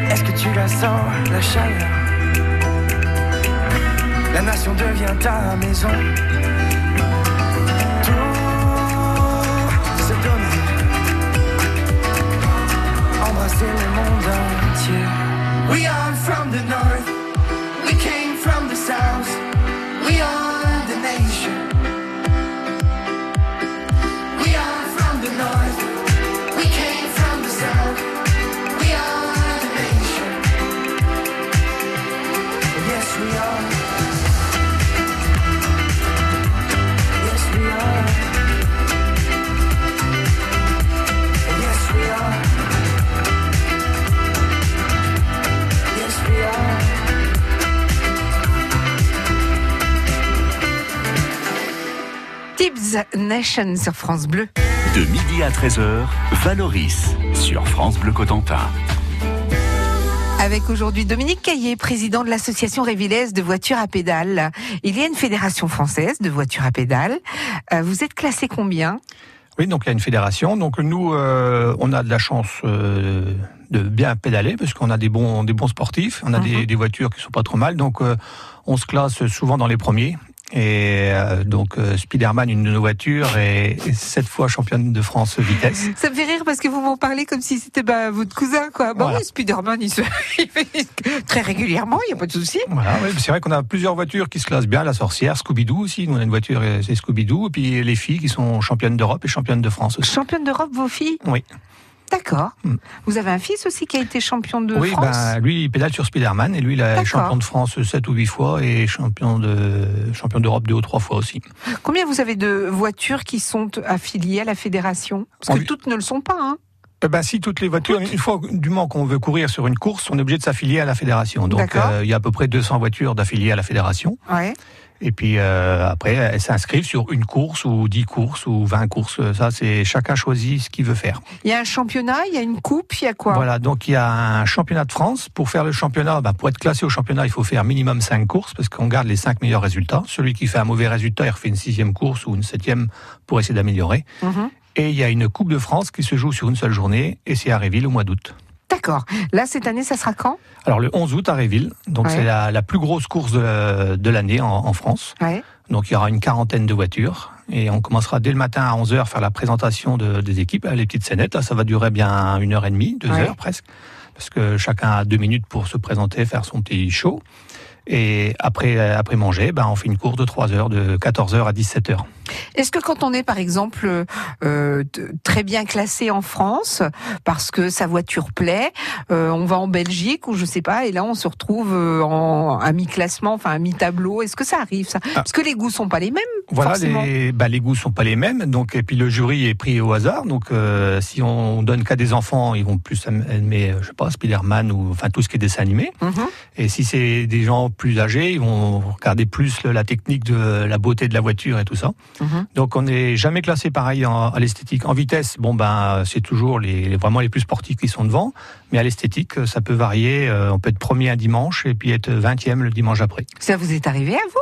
Est-ce 0.09 0.23
que 0.23 0.31
tu 0.37 0.51
la 0.55 0.67
sens, 0.67 0.99
la 1.31 1.41
chaleur? 1.41 1.89
La 4.33 4.41
nation 4.41 4.73
devient 4.73 5.13
ta 5.19 5.55
maison. 5.57 5.89
Nation 53.15 53.75
sur 53.77 53.93
France 53.93 54.27
Bleu. 54.27 54.49
De 54.95 54.99
midi 55.05 55.41
à 55.43 55.49
13h, 55.49 56.03
Valoris 56.43 57.15
sur 57.33 57.65
France 57.65 57.97
Bleu 57.97 58.11
Cotentin. 58.11 58.59
Avec 60.41 60.69
aujourd'hui 60.69 61.05
Dominique 61.05 61.41
Caillé, 61.41 61.77
président 61.77 62.25
de 62.25 62.29
l'association 62.29 62.83
Révillaise 62.83 63.31
de 63.31 63.41
voitures 63.41 63.77
à 63.77 63.87
pédales. 63.87 64.51
Il 64.83 64.97
y 64.97 65.01
a 65.01 65.07
une 65.07 65.15
fédération 65.15 65.69
française 65.69 66.17
de 66.19 66.29
voitures 66.29 66.65
à 66.65 66.71
pédales. 66.71 67.17
Euh, 67.73 67.81
vous 67.81 68.03
êtes 68.03 68.13
classé 68.13 68.49
combien? 68.49 68.99
Oui, 69.57 69.67
donc 69.67 69.83
il 69.85 69.87
y 69.87 69.89
a 69.89 69.93
une 69.93 70.01
fédération. 70.01 70.57
Donc 70.57 70.77
nous, 70.79 71.13
euh, 71.13 71.73
on 71.79 71.93
a 71.93 72.03
de 72.03 72.09
la 72.09 72.17
chance 72.19 72.49
euh, 72.65 73.33
de 73.71 73.79
bien 73.79 74.17
pédaler 74.17 74.57
parce 74.57 74.73
qu'on 74.73 74.89
a 74.89 74.97
des 74.97 75.07
bons, 75.07 75.45
des 75.45 75.53
bons 75.53 75.69
sportifs. 75.69 76.21
On 76.25 76.33
a 76.33 76.39
des, 76.39 76.57
Mhm. 76.57 76.65
des 76.65 76.75
voitures 76.75 77.09
qui 77.09 77.21
sont 77.21 77.31
pas 77.31 77.43
trop 77.43 77.55
mal. 77.57 77.77
Donc 77.77 78.01
euh, 78.01 78.17
on 78.67 78.75
se 78.75 78.85
classe 78.85 79.25
souvent 79.27 79.57
dans 79.57 79.67
les 79.67 79.77
premiers. 79.77 80.17
Et 80.51 81.09
euh, 81.11 81.43
donc 81.43 81.77
euh, 81.77 81.97
Spiderman, 81.97 82.49
une 82.49 82.63
de 82.63 82.69
nos 82.69 82.79
voitures, 82.79 83.35
est, 83.37 83.77
est 83.87 83.93
sept 83.93 84.27
fois 84.27 84.47
championne 84.47 84.93
de 84.93 85.01
France 85.01 85.39
vitesse. 85.39 85.89
Ça 85.95 86.09
me 86.11 86.15
fait 86.15 86.23
rire 86.25 86.43
parce 86.45 86.59
que 86.59 86.67
vous 86.67 86.81
m'en 86.81 86.97
parlez 86.97 87.25
comme 87.25 87.41
si 87.41 87.57
c'était 87.59 87.81
bah, 87.81 88.11
votre 88.11 88.35
cousin, 88.35 88.69
quoi. 88.71 88.93
Bah 88.93 89.05
Voilà. 89.05 89.17
oui, 89.17 89.25
Spider-Man, 89.25 89.79
il 89.81 89.89
se 89.89 90.01
il 90.37 90.47
fait 90.49 90.67
très 91.27 91.41
régulièrement, 91.41 91.99
il 92.07 92.11
n'y 92.11 92.13
a 92.13 92.17
pas 92.19 92.27
de 92.27 92.31
souci. 92.31 92.59
Voilà, 92.69 92.93
ouais, 93.01 93.09
c'est 93.17 93.31
vrai 93.31 93.41
qu'on 93.41 93.51
a 93.51 93.63
plusieurs 93.63 93.95
voitures 93.95 94.29
qui 94.29 94.39
se 94.39 94.45
classent 94.45 94.67
bien. 94.67 94.83
La 94.83 94.93
sorcière, 94.93 95.35
Scooby-Doo 95.35 95.77
aussi. 95.79 96.07
Nous, 96.07 96.15
on 96.15 96.19
a 96.19 96.23
une 96.23 96.29
voiture, 96.29 96.61
c'est 96.85 96.93
Scooby-Doo. 96.95 97.47
Et 97.47 97.49
puis 97.49 97.83
les 97.83 97.95
filles 97.95 98.19
qui 98.19 98.29
sont 98.29 98.61
championnes 98.61 98.97
d'Europe 98.97 99.25
et 99.25 99.27
championnes 99.27 99.61
de 99.61 99.69
France 99.69 99.97
aussi. 99.97 100.11
Championne 100.13 100.43
d'Europe, 100.43 100.69
vos 100.73 100.87
filles? 100.87 101.17
Oui. 101.25 101.43
D'accord. 102.11 102.51
Mm. 102.63 102.75
Vous 103.05 103.17
avez 103.17 103.31
un 103.31 103.39
fils 103.39 103.65
aussi 103.65 103.85
qui 103.87 103.97
a 103.97 104.01
été 104.01 104.19
champion 104.19 104.61
de 104.61 104.75
oui, 104.75 104.91
France 104.91 105.05
ben, 105.05 105.39
lui, 105.39 105.63
il 105.63 105.71
pédale 105.71 105.93
sur 105.93 106.05
Spiderman 106.05 106.55
et 106.55 106.61
lui, 106.61 106.73
il 106.73 106.81
est 106.81 107.05
champion 107.05 107.37
de 107.37 107.43
France 107.43 107.81
7 107.81 108.07
ou 108.07 108.13
8 108.13 108.25
fois 108.25 108.63
et 108.63 108.87
champion 108.87 109.39
de 109.39 109.87
champion 110.13 110.39
d'Europe 110.39 110.67
2 110.67 110.73
ou 110.73 110.81
3 110.81 110.99
fois 110.99 111.17
aussi. 111.17 111.41
Combien 111.83 112.05
vous 112.05 112.21
avez 112.21 112.35
de 112.35 112.67
voitures 112.71 113.23
qui 113.23 113.39
sont 113.39 113.71
affiliées 113.85 114.41
à 114.41 114.45
la 114.45 114.55
fédération? 114.55 115.27
Parce 115.45 115.59
que 115.59 115.65
toutes 115.65 115.87
ne 115.87 115.95
le 115.95 116.01
sont 116.01 116.21
pas, 116.21 116.37
hein 116.39 116.57
Eh 117.03 117.07
ben, 117.07 117.21
si 117.21 117.39
toutes 117.39 117.61
les 117.61 117.67
voitures, 117.67 117.99
une 117.99 118.17
fois 118.17 118.39
du 118.51 118.69
moment 118.69 118.87
qu'on 118.87 119.05
veut 119.05 119.19
courir 119.19 119.49
sur 119.49 119.67
une 119.67 119.77
course, 119.77 120.09
on 120.09 120.17
est 120.17 120.21
obligé 120.21 120.37
de 120.37 120.43
s'affilier 120.43 120.79
à 120.79 120.85
la 120.85 120.95
fédération. 120.95 121.47
Donc, 121.47 121.75
euh, 121.75 122.01
il 122.03 122.09
y 122.09 122.13
a 122.13 122.17
à 122.17 122.19
peu 122.19 122.31
près 122.31 122.47
200 122.47 122.79
voitures 122.79 123.15
d'affiliées 123.15 123.51
à 123.51 123.55
la 123.55 123.63
fédération. 123.63 124.17
Ouais. 124.31 124.53
Et 125.05 125.11
puis 125.11 125.37
euh, 125.37 125.87
après, 125.87 126.15
elles 126.15 126.41
s'inscrivent 126.41 126.83
sur 126.83 127.11
une 127.11 127.25
course 127.25 127.63
ou 127.63 127.87
10 127.87 128.05
courses 128.05 128.47
ou 128.47 128.65
20 128.65 128.87
courses. 128.87 129.21
Ça, 129.33 129.51
c'est 129.51 129.85
chacun 129.85 130.15
choisit 130.15 130.63
ce 130.63 130.69
qu'il 130.71 130.83
veut 130.83 130.95
faire. 130.95 131.21
Il 131.43 131.51
y 131.51 131.53
a 131.53 131.59
un 131.59 131.63
championnat, 131.63 132.25
il 132.27 132.33
y 132.33 132.37
a 132.37 132.41
une 132.41 132.59
coupe, 132.59 132.91
il 132.99 133.05
y 133.05 133.07
a 133.07 133.13
quoi? 133.13 133.33
Voilà, 133.33 133.59
donc 133.59 133.87
il 133.87 133.91
y 133.91 133.95
a 133.95 134.11
un 134.39 134.45
championnat 134.45 134.83
de 134.83 134.91
France. 134.91 135.29
Pour 135.29 135.49
faire 135.49 135.63
le 135.63 135.71
championnat, 135.71 136.21
bah, 136.21 136.33
pour 136.33 136.49
être 136.49 136.57
classé 136.57 136.85
au 136.85 136.89
championnat, 136.89 137.27
il 137.27 137.31
faut 137.31 137.43
faire 137.43 137.63
minimum 137.63 138.01
5 138.01 138.25
courses 138.25 138.55
parce 138.55 138.67
qu'on 138.67 138.87
garde 138.87 139.07
les 139.07 139.15
5 139.15 139.43
meilleurs 139.43 139.61
résultats. 139.61 140.01
Celui 140.07 140.33
qui 140.33 140.47
fait 140.47 140.57
un 140.57 140.63
mauvais 140.63 140.87
résultat, 140.87 141.25
il 141.25 141.29
refait 141.29 141.49
une 141.49 141.55
sixième 141.55 141.93
course 141.93 142.25
ou 142.25 142.33
une 142.33 142.43
septième 142.43 142.87
pour 143.27 143.39
essayer 143.39 143.53
d'améliorer. 143.53 144.05
Mhm. 144.23 144.49
Et 144.75 144.89
il 144.89 144.95
y 144.95 145.03
a 145.03 145.09
une 145.09 145.29
Coupe 145.29 145.51
de 145.51 145.59
France 145.59 145.91
qui 145.91 146.01
se 146.01 146.15
joue 146.15 146.31
sur 146.31 146.49
une 146.49 146.55
seule 146.55 146.73
journée 146.73 147.19
et 147.27 147.35
c'est 147.35 147.51
à 147.51 147.59
Réville 147.59 147.85
au 147.85 147.91
mois 147.91 148.03
d'août. 148.03 148.35
D'accord. 148.69 149.05
Là, 149.31 149.45
cette 149.45 149.67
année, 149.67 149.83
ça 149.83 149.95
sera 149.97 150.13
quand? 150.13 150.37
Alors 150.65 150.79
le 150.79 150.89
11 150.93 151.13
août 151.13 151.29
à 151.29 151.33
Réville, 151.33 151.71
donc 151.87 152.05
Ouais. 152.07 152.11
c'est 152.11 152.23
la, 152.23 152.51
la 152.51 152.61
plus 152.61 152.79
grosse 152.79 153.07
course 153.07 153.31
de, 153.31 153.95
de 153.95 154.09
l'année 154.09 154.41
en, 154.41 154.47
en 154.49 154.73
France. 154.73 155.13
Ouais. 155.21 155.43
Donc 155.69 155.89
il 155.89 155.93
y 155.93 155.95
aura 155.95 156.09
une 156.09 156.19
quarantaine 156.19 156.65
de 156.65 156.73
voitures 156.73 157.31
et 157.51 157.69
on 157.69 157.81
commencera 157.81 158.19
dès 158.19 158.31
le 158.31 158.37
matin 158.37 158.63
à 158.63 158.75
11h 158.75 158.99
à 158.99 159.05
faire 159.05 159.21
la 159.21 159.31
présentation 159.31 159.97
de- 159.97 160.21
des 160.21 160.39
équipes, 160.39 160.67
les 160.73 160.85
petites 160.85 161.03
scénettes. 161.05 161.35
Là, 161.35 161.41
ça 161.41 161.53
va 161.55 161.63
durer 161.63 161.89
bien 161.91 162.37
une 162.39 162.53
heure 162.53 162.65
et 162.65 162.71
demie, 162.71 162.97
deux 162.99 163.09
Ouais. 163.09 163.21
heures 163.21 163.35
presque, 163.35 163.65
parce 164.15 164.29
que 164.29 164.57
chacun 164.57 164.89
a 164.91 165.05
deux 165.05 165.17
minutes 165.17 165.45
pour 165.47 165.67
se 165.67 165.77
présenter, 165.77 166.25
faire 166.25 166.45
son 166.45 166.61
petit 166.61 166.89
show. 166.91 167.21
Et 167.87 168.33
après, 168.39 168.79
après 168.79 169.15
manger, 169.15 169.51
ben, 169.51 169.67
on 169.67 169.75
fait 169.75 169.85
une 169.85 169.97
course 169.99 170.15
de 170.17 170.25
3 170.25 170.51
heures, 170.53 170.69
de 170.69 170.97
14h 170.97 171.45
à 171.47 171.51
17h. 171.53 171.97
Est-ce 172.55 172.71
que 172.71 172.79
quand 172.79 173.03
on 173.03 173.13
est, 173.13 173.23
par 173.23 173.37
exemple, 173.37 174.05
euh, 174.43 174.83
très 175.23 175.43
bien 175.43 175.65
classé 175.65 176.11
en 176.11 176.21
France, 176.21 176.81
parce 177.23 177.51
que 177.51 177.69
sa 177.69 177.87
voiture 177.87 178.31
plaît, 178.33 178.71
euh, 179.11 179.29
on 179.29 179.45
va 179.45 179.57
en 179.57 179.67
Belgique 179.67 180.27
ou 180.27 180.33
je 180.33 180.45
sais 180.45 180.61
pas, 180.61 180.85
et 180.85 180.91
là 180.91 181.03
on 181.03 181.13
se 181.13 181.27
retrouve 181.27 181.73
euh, 181.73 182.01
en 182.01 182.59
à 182.59 182.71
mi-classement, 182.71 183.33
enfin 183.33 183.51
à 183.51 183.59
mi-tableau. 183.59 184.21
Est-ce 184.21 184.35
que 184.35 184.45
ça 184.45 184.59
arrive 184.61 184.87
ça? 184.87 184.99
Parce 185.13 185.31
que 185.31 185.41
les 185.41 185.53
goûts 185.53 185.69
sont 185.69 185.87
pas 185.87 185.99
les 185.99 186.11
mêmes. 186.11 186.23
Voilà, 186.49 186.71
forcément. 186.71 187.03
les, 187.03 187.31
bah, 187.31 187.47
les 187.47 187.59
goûts 187.59 187.75
sont 187.75 187.91
pas 187.91 188.03
les 188.03 188.15
mêmes, 188.15 188.45
donc 188.45 188.75
et 188.75 188.83
puis 188.83 188.95
le 188.95 189.09
jury 189.09 189.47
est 189.47 189.55
pris 189.55 189.81
au 189.81 189.93
hasard. 189.93 190.25
Donc 190.25 190.51
euh, 190.51 191.01
si 191.01 191.21
on 191.21 191.63
donne 191.63 191.83
qu'à 191.83 191.95
des 191.95 192.13
enfants, 192.13 192.55
ils 192.55 192.65
vont 192.65 192.77
plus 192.77 193.05
aimer, 193.07 193.73
je 193.81 193.87
sais 193.87 193.93
pas, 193.93 194.09
Spider-Man 194.09 194.71
ou 194.71 194.91
enfin 194.91 195.09
tout 195.09 195.21
ce 195.21 195.29
qui 195.29 195.35
est 195.35 195.39
dessin 195.39 195.61
animé. 195.61 195.91
Mhm. 196.01 196.13
Et 196.57 196.69
si 196.69 196.83
c'est 196.83 197.27
des 197.27 197.43
gens 197.43 197.69
plus 197.69 197.99
âgés, 197.99 198.31
ils 198.31 198.39
vont 198.39 198.79
regarder 198.79 199.25
plus 199.25 199.63
la 199.63 199.83
technique 199.83 200.23
de 200.23 200.65
la 200.65 200.77
beauté 200.77 201.07
de 201.07 201.13
la 201.13 201.21
voiture 201.21 201.59
et 201.59 201.65
tout 201.65 201.75
ça. 201.75 201.91
Mhm. 202.21 202.47
Donc 202.55 202.75
on 202.75 202.83
n'est 202.83 203.17
jamais 203.17 203.41
classé 203.41 203.71
pareil 203.71 204.05
en- 204.05 204.29
à 204.29 204.39
l'esthétique. 204.39 204.85
En 204.85 204.93
vitesse, 204.93 205.35
bon 205.39 205.53
ben 205.53 206.03
c'est 206.05 206.21
toujours 206.21 206.59
les, 206.59 206.95
vraiment 206.97 207.19
les 207.19 207.29
plus 207.29 207.41
sportifs 207.41 207.77
qui 207.77 207.87
sont 207.87 208.05
devant, 208.05 208.33
mais 208.71 208.77
à 208.79 208.83
l'esthétique, 208.83 209.45
ça 209.45 209.61
peut 209.61 209.73
varier. 209.73 210.27
Euh, 210.29 210.51
On 210.53 210.59
peut 210.59 210.69
être 210.69 210.79
premier 210.79 211.09
un 211.09 211.15
dimanche 211.15 211.65
et 211.65 211.73
puis 211.73 211.91
être 211.91 212.09
vingtième 212.11 212.63
le 212.63 212.69
dimanche 212.69 213.01
après. 213.01 213.25
Ça 213.39 213.57
vous 213.57 213.71
est 213.73 213.87
arrivé 213.87 214.15
à 214.15 214.25
vous? 214.33 214.39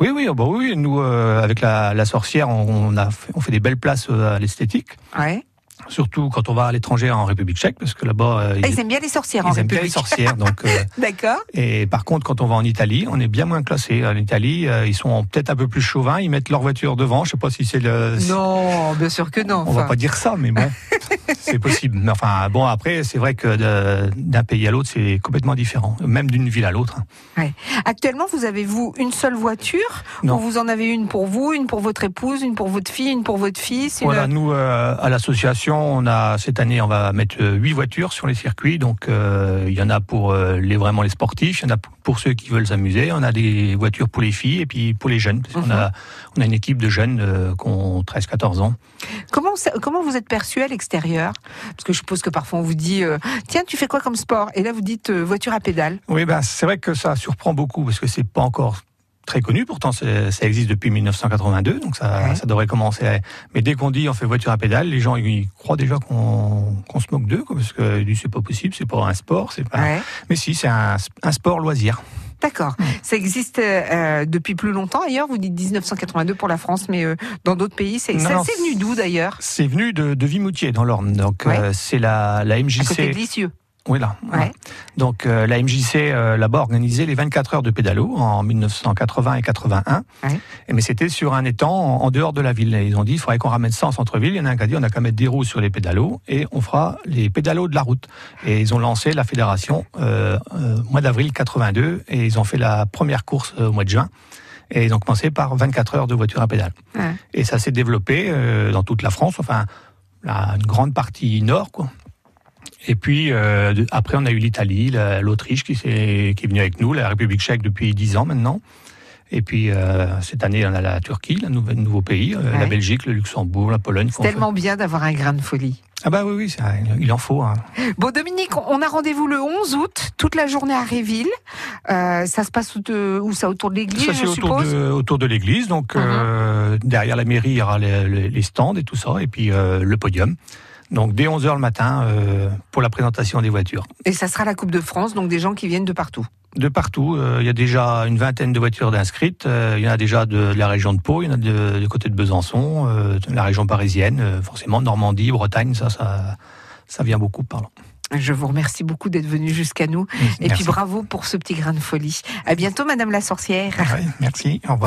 Oui, 0.00 0.08
oui, 0.12 0.26
bah 0.34 0.44
oui. 0.48 0.74
Nous, 0.76 1.00
euh, 1.00 1.42
avec 1.42 1.60
la, 1.60 1.94
la 1.94 2.04
sorcière, 2.06 2.48
on, 2.48 2.88
on 2.88 2.96
a 2.96 3.10
fait, 3.10 3.30
on 3.34 3.40
fait 3.40 3.52
des 3.52 3.60
belles 3.60 3.76
places 3.76 4.08
euh, 4.10 4.34
à 4.36 4.38
l'esthétique. 4.38 4.88
Ouais. 5.18 5.44
Surtout 5.88 6.28
quand 6.30 6.48
on 6.48 6.54
va 6.54 6.66
à 6.66 6.72
l'étranger 6.72 7.10
en 7.10 7.24
République 7.24 7.56
tchèque, 7.56 7.76
parce 7.78 7.94
que 7.94 8.06
là-bas, 8.06 8.40
euh, 8.40 8.60
Ah, 8.62 8.68
Ils 8.68 8.80
aiment 8.80 8.88
bien 8.88 9.00
les 9.00 9.08
sorcières 9.08 9.46
en 9.46 9.52
ils 9.52 9.58
aiment 9.58 9.66
bien 9.66 9.78
les 9.82 9.88
République. 9.88 9.92
sorcières. 10.08 10.36
donc, 10.36 10.64
euh, 10.64 10.68
D'accord. 10.98 11.38
et 11.52 11.86
par 11.86 12.04
contre, 12.04 12.24
quand 12.26 12.40
on 12.40 12.46
va 12.46 12.54
en 12.54 12.64
Italie, 12.64 13.06
on 13.10 13.18
est 13.20 13.28
bien 13.28 13.44
moins 13.44 13.62
classé. 13.62 14.04
En 14.06 14.16
Italie, 14.16 14.68
euh, 14.68 14.86
ils 14.86 14.94
sont 14.94 15.24
peut-être 15.24 15.50
un 15.50 15.56
peu 15.56 15.68
plus 15.68 15.80
chauvins. 15.82 16.20
Ils 16.20 16.30
mettent 16.30 16.48
leur 16.48 16.60
voiture 16.62 16.96
devant. 16.96 17.24
Je 17.24 17.30
sais 17.32 17.36
pas 17.36 17.50
si 17.50 17.64
c'est 17.64 17.80
le. 17.80 18.16
Non, 18.28 18.92
bien 18.94 19.08
sûr 19.08 19.30
que 19.30 19.40
non. 19.40 19.64
On 19.66 19.72
va 19.72 19.80
enfin. 19.82 19.88
pas 19.88 19.96
dire 19.96 20.14
ça, 20.14 20.34
mais 20.38 20.50
bon, 20.52 20.70
c'est 21.38 21.58
possible. 21.58 21.98
Mais 22.02 22.12
enfin, 22.12 22.48
bon, 22.50 22.64
après, 22.64 23.02
c'est 23.04 23.18
vrai 23.18 23.34
que 23.34 23.56
d'un 24.16 24.44
pays 24.44 24.66
à 24.68 24.70
l'autre, 24.70 24.88
c'est 24.92 25.18
complètement 25.22 25.54
différent, 25.54 25.96
même 26.04 26.30
d'une 26.30 26.48
ville 26.48 26.64
à 26.64 26.70
l'autre. 26.70 27.00
hein. 27.36 27.48
Actuellement, 27.84 28.24
vous 28.32 28.44
avez 28.44 28.64
vous 28.64 28.94
une 28.98 29.12
seule 29.12 29.34
voiture 29.34 30.04
Non. 30.22 30.36
ou 30.36 30.38
vous 30.38 30.58
en 30.58 30.68
avez 30.68 30.86
une 30.86 31.08
pour 31.08 31.26
vous, 31.26 31.52
une 31.52 31.66
pour 31.66 31.80
votre 31.80 32.04
épouse, 32.04 32.42
une 32.42 32.54
pour 32.54 32.68
votre 32.68 32.90
fille, 32.90 33.10
une 33.10 33.22
pour 33.24 33.36
votre 33.38 33.60
fils 33.60 34.00
une- 34.00 34.06
Voilà, 34.06 34.26
nous 34.26 34.52
euh, 34.52 34.96
à 35.00 35.08
l'association, 35.08 35.71
on 35.74 36.06
a 36.06 36.38
cette 36.38 36.60
année, 36.60 36.80
on 36.80 36.86
va 36.86 37.12
mettre 37.12 37.36
euh, 37.40 37.54
huit 37.54 37.72
voitures 37.72 38.12
sur 38.12 38.26
les 38.26 38.34
circuits. 38.34 38.78
Donc 38.78 39.08
euh, 39.08 39.64
il 39.68 39.74
y 39.74 39.82
en 39.82 39.90
a 39.90 40.00
pour 40.00 40.32
euh, 40.32 40.58
les 40.58 40.76
vraiment 40.76 41.02
les 41.02 41.08
sportifs, 41.08 41.60
il 41.62 41.68
y 41.68 41.72
en 41.72 41.74
a 41.74 41.78
pour- 41.78 42.18
ceux 42.18 42.34
qui 42.34 42.48
veulent 42.50 42.66
s'amuser. 42.66 43.10
On 43.12 43.22
a 43.22 43.32
des 43.32 43.74
voitures 43.76 44.08
pour 44.08 44.22
les 44.22 44.32
filles 44.32 44.60
et 44.60 44.66
puis 44.66 44.92
pour 44.94 45.08
les 45.10 45.18
jeunes. 45.18 45.40
Parce 45.42 45.54
qu'on 45.54 45.62
Mhm. 45.62 45.70
a 45.72 45.92
on 46.36 46.40
a 46.40 46.44
une 46.44 46.52
équipe 46.52 46.78
de 46.80 46.88
jeunes 46.88 47.20
euh, 47.20 47.54
qui 47.54 47.66
ont 47.68 48.02
13-14 48.02 48.60
ans. 48.60 48.74
Comment, 49.30 49.54
ça- 49.56 49.72
comment 49.80 50.02
vous 50.02 50.16
êtes 50.16 50.28
perçu 50.28 50.62
à 50.62 50.68
l'extérieur? 50.68 51.32
Parce 51.76 51.84
que 51.84 51.92
je 51.92 51.98
suppose 51.98 52.22
que 52.22 52.30
parfois 52.30 52.58
on 52.58 52.62
vous 52.62 52.74
dit 52.74 53.02
euh, 53.04 53.18
tiens 53.48 53.62
tu 53.66 53.76
fais 53.76 53.86
quoi 53.86 54.00
comme 54.00 54.16
sport? 54.16 54.50
Et 54.54 54.62
là 54.62 54.72
vous 54.72 54.80
dites 54.80 55.10
voiture 55.10 55.52
à 55.52 55.60
pédale. 55.60 55.98
Oui, 56.08 56.24
ben 56.24 56.42
c'est 56.42 56.66
vrai 56.66 56.78
que 56.78 56.94
ça 56.94 57.16
surprend 57.16 57.54
beaucoup 57.54 57.84
parce 57.84 57.98
que 58.00 58.06
c'est 58.06 58.24
pas 58.24 58.42
encore 58.42 58.78
très 59.26 59.40
connu. 59.40 59.64
Pourtant, 59.64 59.92
ça 59.92 60.04
existe 60.42 60.68
depuis 60.68 60.90
1982, 60.90 61.80
donc 61.80 61.96
ça, 61.96 62.22
Ouais. 62.28 62.34
ça 62.34 62.46
devrait 62.46 62.66
commencer. 62.66 63.06
à- 63.06 63.20
Mais 63.54 63.62
dès 63.62 63.74
qu'on 63.74 63.90
dit 63.90 64.08
on 64.08 64.14
fait 64.14 64.26
voiture 64.26 64.52
à 64.52 64.56
pédale, 64.58 64.88
les 64.88 65.00
gens 65.00 65.16
ils 65.16 65.48
croient 65.58 65.76
déjà 65.76 65.96
qu'on 65.96 66.74
se 67.00 67.06
moque 67.12 67.26
d'eux, 67.26 67.44
parce 67.48 67.72
que 67.72 68.04
c'est 68.14 68.30
pas 68.30 68.40
possible, 68.42 68.74
c'est 68.76 68.86
pas 68.88 69.04
un 69.06 69.14
sport, 69.14 69.52
c'est 69.52 69.68
pas. 69.68 69.80
Ouais. 69.80 70.00
Mais 70.30 70.36
si, 70.36 70.54
c'est 70.54 70.68
un, 70.68 70.96
un 71.22 71.32
sport 71.32 71.60
loisir. 71.60 72.02
D'accord. 72.40 72.74
Ça 73.02 73.14
existe 73.14 73.60
euh, 73.60 74.24
depuis 74.24 74.56
plus 74.56 74.72
longtemps 74.72 75.02
ailleurs? 75.06 75.28
Vous 75.28 75.38
dites 75.38 75.52
1982 75.56 76.34
pour 76.34 76.48
la 76.48 76.56
France, 76.56 76.88
mais 76.88 77.04
euh, 77.04 77.14
dans 77.44 77.54
d'autres 77.54 77.76
pays, 77.76 78.00
c'est 78.00 78.14
venu 78.14 78.74
d'où 78.74 78.96
d'ailleurs? 78.96 79.36
C'est 79.38 79.68
venu 79.68 79.92
de, 79.92 80.14
de 80.14 80.26
Vimoutier 80.26 80.72
dans 80.72 80.82
l'Orne. 80.82 81.12
Donc 81.12 81.44
Ouais. 81.46 81.56
euh, 81.56 81.70
c'est 81.72 82.00
la, 82.00 82.42
la 82.44 82.56
À 82.56 82.58
côté 82.58 82.72
de 82.74 83.08
MJC. 83.10 83.14
Lisieux. 83.14 83.50
Oui 83.88 83.98
là. 83.98 84.16
Ouais. 84.32 84.52
Donc 84.96 85.26
euh, 85.26 85.46
la 85.48 85.60
MJC 85.60 85.96
euh, 85.96 86.36
là-bas 86.36 86.60
organisait 86.60 87.04
les 87.04 87.16
24 87.16 87.54
heures 87.54 87.62
de 87.62 87.70
pédalo 87.72 88.14
en 88.16 88.44
1980 88.44 89.34
et 89.34 89.42
81. 89.42 90.04
Ouais. 90.22 90.40
Et 90.68 90.72
mais 90.72 90.82
c'était 90.82 91.08
sur 91.08 91.34
un 91.34 91.44
étang 91.44 91.72
en, 91.72 92.04
en 92.04 92.10
dehors 92.12 92.32
de 92.32 92.40
la 92.40 92.52
ville. 92.52 92.74
Et 92.76 92.86
ils 92.86 92.96
ont 92.96 93.02
dit 93.02 93.14
il 93.14 93.18
faudrait 93.18 93.38
qu'on 93.38 93.48
ramène 93.48 93.72
ça 93.72 93.88
en 93.88 93.92
centre-ville. 93.92 94.34
Il 94.34 94.36
y 94.36 94.40
en 94.40 94.44
a 94.44 94.50
un 94.50 94.56
qui 94.56 94.62
a 94.62 94.66
dit 94.68 94.76
on 94.76 94.82
a 94.84 94.88
qu'à 94.88 95.00
mettre 95.00 95.16
des 95.16 95.26
roues 95.26 95.42
sur 95.42 95.60
les 95.60 95.68
pédalos 95.68 96.20
et 96.28 96.46
on 96.52 96.60
fera 96.60 96.98
les 97.06 97.28
pédalos 97.28 97.66
de 97.66 97.74
la 97.74 97.82
route. 97.82 98.06
Et 98.46 98.60
ils 98.60 98.72
ont 98.72 98.78
lancé 98.78 99.12
la 99.12 99.24
fédération 99.24 99.84
euh, 99.98 100.38
euh, 100.54 100.76
mois 100.88 101.00
d'avril 101.00 101.32
82 101.32 102.04
et 102.06 102.24
ils 102.24 102.38
ont 102.38 102.44
fait 102.44 102.58
la 102.58 102.86
première 102.86 103.24
course 103.24 103.52
au 103.58 103.72
mois 103.72 103.84
de 103.84 103.90
juin. 103.90 104.08
Et 104.70 104.84
ils 104.84 104.94
ont 104.94 105.00
commencé 105.00 105.32
par 105.32 105.56
24 105.56 105.96
heures 105.96 106.06
de 106.06 106.14
voiture 106.14 106.40
à 106.40 106.46
pédale. 106.46 106.72
Ouais. 106.94 107.14
Et 107.34 107.42
ça 107.42 107.58
s'est 107.58 107.72
développé 107.72 108.32
dans 108.72 108.82
toute 108.82 109.02
la 109.02 109.10
France, 109.10 109.34
enfin 109.38 109.66
la, 110.22 110.54
une 110.56 110.66
grande 110.66 110.94
partie 110.94 111.42
nord, 111.42 111.70
quoi. 111.72 111.90
Et 112.88 112.94
puis 112.96 113.30
euh, 113.30 113.74
après, 113.90 114.16
on 114.18 114.26
a 114.26 114.30
eu 114.30 114.38
l'Italie, 114.38 114.90
la- 114.90 115.20
l'Autriche 115.20 115.62
qui, 115.64 115.74
s'est- 115.74 116.34
qui 116.36 116.44
est 116.44 116.48
venue 116.48 116.60
avec 116.60 116.80
nous, 116.80 116.92
la 116.92 117.08
République 117.08 117.40
tchèque 117.40 117.62
depuis 117.62 117.94
10 117.94 118.16
ans 118.16 118.24
maintenant. 118.24 118.60
Et 119.34 119.40
puis 119.40 119.70
euh, 119.70 120.20
cette 120.20 120.44
année, 120.44 120.66
on 120.66 120.74
a 120.74 120.80
la 120.82 121.00
Turquie, 121.00 121.36
le 121.36 121.48
nouveau, 121.48 121.72
nouveau 121.72 122.02
pays, 122.02 122.34
euh, 122.34 122.38
Ouais. 122.52 122.58
la 122.58 122.66
Belgique, 122.66 123.06
le 123.06 123.12
Luxembourg, 123.14 123.70
la 123.70 123.78
Pologne. 123.78 124.10
C'est 124.12 124.22
tellement 124.22 124.52
bien 124.52 124.76
d'avoir 124.76 125.04
un 125.04 125.12
grain 125.12 125.32
de 125.32 125.40
folie. 125.40 125.80
Ah 126.04 126.10
bah 126.10 126.24
oui, 126.26 126.32
oui, 126.34 126.50
ça, 126.50 126.74
il 127.00 127.12
en 127.12 127.16
faut. 127.16 127.42
hein. 127.42 127.54
Bon, 127.96 128.10
Dominique, 128.10 128.56
on 128.56 128.82
a 128.82 128.88
rendez-vous 128.88 129.28
le 129.28 129.40
11 129.40 129.76
août, 129.76 130.10
toute 130.18 130.34
la 130.34 130.48
journée 130.48 130.74
à 130.74 130.82
Réville. 130.82 131.28
Euh, 131.88 132.26
ça 132.26 132.42
se 132.42 132.50
passe 132.50 132.74
où, 132.76 133.32
ça 133.32 133.48
autour 133.48 133.70
de 133.70 133.76
l'église, 133.76 134.06
Ça 134.06 134.12
je 134.12 134.22
autour 134.24 134.34
suppose. 134.34 134.72
de, 134.74 134.90
autour 134.90 135.18
de 135.18 135.26
l'église, 135.26 135.68
donc 135.68 135.94
euh, 135.94 136.76
derrière 136.82 137.14
la 137.14 137.24
mairie, 137.24 137.50
il 137.50 137.56
y 137.58 137.62
aura 137.62 137.78
les, 137.78 138.08
les- 138.08 138.28
les 138.28 138.42
stands 138.42 138.74
et 138.74 138.82
tout 138.82 138.96
ça, 138.96 139.14
et 139.20 139.28
puis 139.28 139.52
euh, 139.52 139.84
le 139.84 139.96
podium. 139.96 140.34
Donc 140.92 141.14
dès 141.14 141.24
11h 141.24 141.54
le 141.54 141.58
matin 141.58 142.02
euh, 142.04 142.48
pour 142.70 142.82
la 142.82 142.90
présentation 142.90 143.40
des 143.42 143.48
voitures. 143.48 143.84
Et 144.04 144.12
ça 144.12 144.28
sera 144.28 144.44
la 144.44 144.54
Coupe 144.54 144.70
de 144.70 144.80
France, 144.80 145.14
donc 145.14 145.28
des 145.28 145.38
gens 145.40 145.54
qui 145.54 145.66
viennent 145.66 145.84
de 145.86 145.92
partout. 145.92 146.26
De 146.54 146.68
partout, 146.68 147.16
euh, 147.16 147.38
il 147.40 147.46
y 147.46 147.48
a 147.48 147.54
déjà 147.54 148.04
une 148.06 148.18
vingtaine 148.18 148.52
de 148.52 148.58
voitures 148.58 148.90
d'inscrites. 148.90 149.46
euh, 149.46 149.76
il 149.78 149.84
y 149.84 149.88
en 149.88 149.92
a 149.92 149.96
déjà 149.96 150.26
de, 150.26 150.52
de 150.52 150.58
la 150.58 150.68
région 150.68 150.92
de 150.92 151.00
Pau, 151.00 151.22
il 151.22 151.26
y 151.26 151.28
en 151.28 151.32
a 151.32 151.36
de- 151.38 151.78
du 151.80 151.88
côté 151.88 152.08
de 152.10 152.14
Besançon, 152.14 152.84
de 152.86 153.34
la 153.34 153.42
région 153.42 153.66
parisienne, 153.66 154.40
forcément 154.42 154.82
Normandie, 154.82 155.32
Bretagne, 155.32 155.74
ça, 155.74 155.88
ça, 155.88 156.36
ça 156.86 157.02
vient 157.02 157.18
beaucoup 157.18 157.42
par 157.42 157.62
là. 157.62 157.68
Je 158.14 158.34
vous 158.34 158.46
remercie 158.46 158.84
beaucoup 158.84 159.08
d'être 159.08 159.26
venu 159.26 159.48
jusqu'à 159.48 159.86
nous. 159.86 160.06
Et 160.38 160.48
Merci. 160.48 160.56
puis 160.56 160.64
bravo 160.70 161.02
pour 161.02 161.24
ce 161.24 161.38
petit 161.38 161.54
grain 161.54 161.72
de 161.72 161.78
folie. 161.80 162.20
À 162.44 162.54
bientôt, 162.54 162.84
Madame 162.84 163.10
la 163.10 163.22
sorcière. 163.22 163.72
Ouais, 163.78 164.04
merci. 164.20 164.60
Au 164.68 164.72
revoir. 164.74 164.80